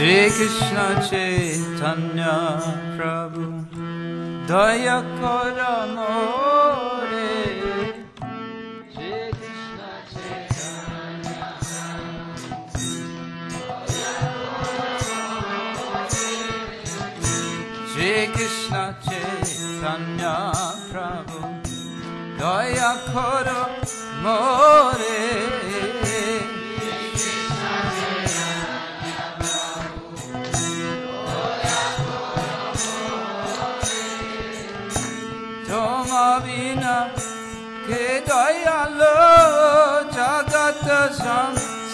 [0.00, 2.56] Shri Krishna Chaitanya
[2.96, 3.46] Prabhu
[4.48, 7.28] Daya Karano Re
[8.96, 12.16] Shri Krishna Chaitanya Prabhu
[17.92, 20.34] Shri Krishna Chaitanya
[22.40, 24.38] Daya Karano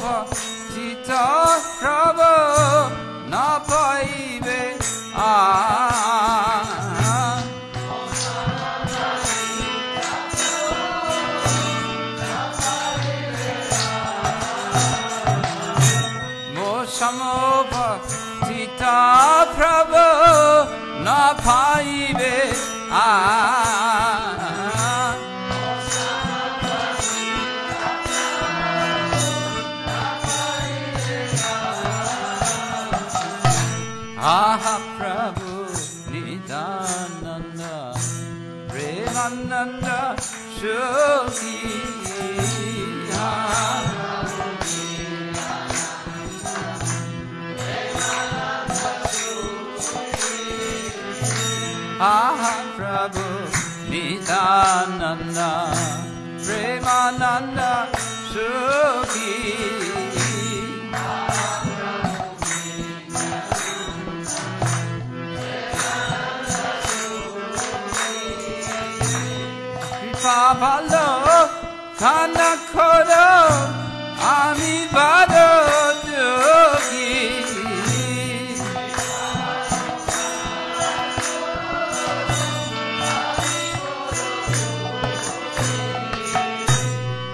[0.00, 1.22] মোসঙ্গ
[3.26, 4.62] না পাইবে
[5.14, 5.26] আ।
[16.54, 17.74] মোসঙ্গ
[18.46, 19.00] সীতা
[19.56, 19.92] প্রভ
[21.00, 22.36] না পাইবে
[23.02, 23.69] আ।
[34.28, 34.64] ఆహ
[34.96, 35.50] ప్రభు
[36.12, 37.62] నిదానంద
[38.70, 39.88] ప్రేమానంద
[40.56, 41.56] శోభి
[52.08, 52.42] ఆహ
[52.76, 53.24] ప్రభు
[53.90, 55.38] నిదానంద
[56.44, 57.60] ప్రేమానంద
[58.32, 59.30] శోభి
[70.30, 71.06] কৃপা ভালো
[72.00, 73.30] খানা খোরো
[74.34, 74.74] আমি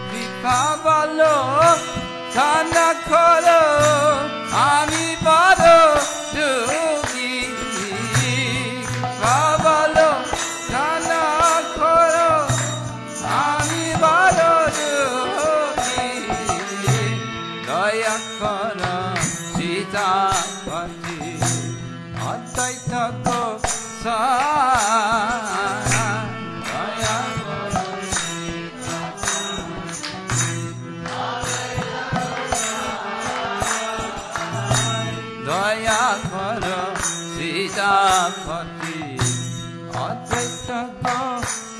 [0.09, 1.35] কৃপা ভালো
[2.35, 3.46] খানা খোরো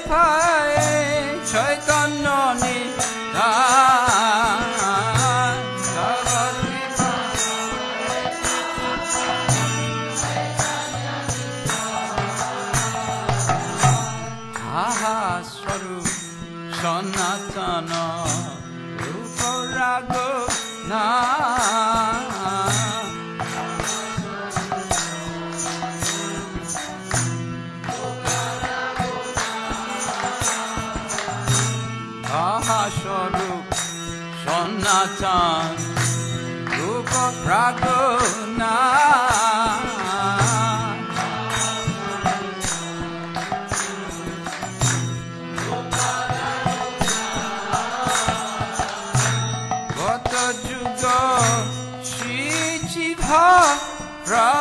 [0.00, 0.40] কৃপা
[14.84, 15.20] আহা
[15.54, 16.08] স্বরূপ
[16.78, 17.90] সনাতন
[19.04, 19.38] রূপ
[19.76, 20.12] রাগ
[20.90, 21.06] না।
[32.30, 33.66] আহা স্বরূপ
[34.42, 35.70] সন্নাচান
[36.76, 37.12] রূপ
[37.42, 38.76] প্রাগনা
[54.26, 54.59] Right.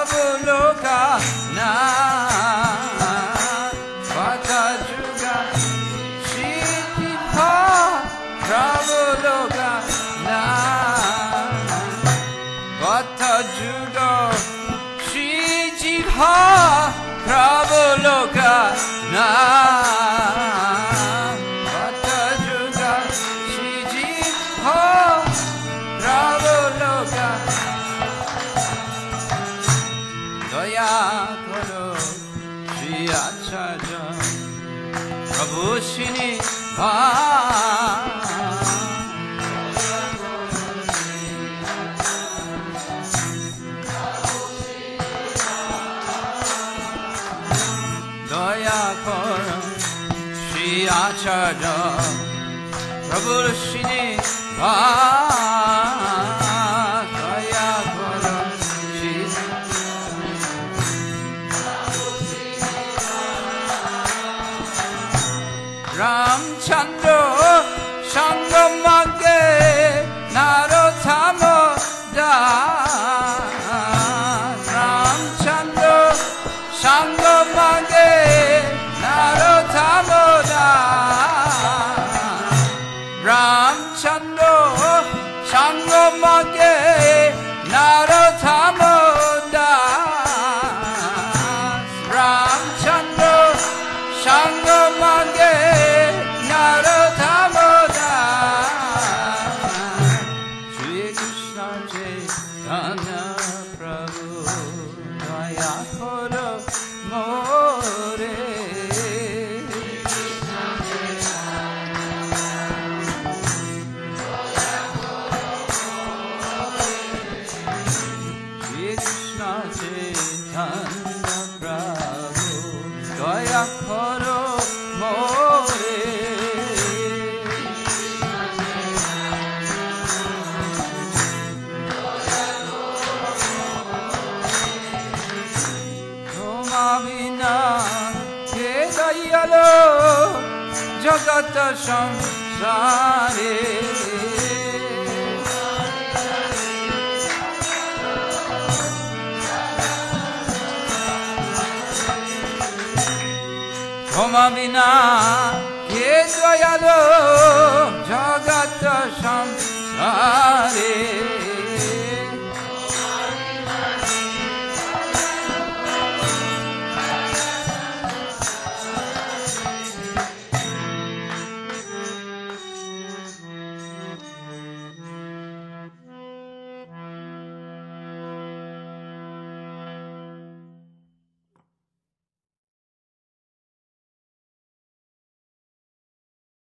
[48.30, 49.44] দয়া কর
[50.42, 51.64] শ্রী আচার্য
[53.08, 54.02] প্রভুর শ্রী
[54.60, 55.59] ভা
[123.60, 124.42] দয়া করো
[125.00, 126.00] মোরে
[137.04, 137.58] বিনা
[138.52, 139.70] কে দয়ালো
[141.04, 143.56] জগত সংসারে।
[154.20, 154.90] ক্ষমা বিনা
[155.90, 156.86] কে দয়াল
[158.10, 158.84] জগত
[159.22, 160.96] সংসারে?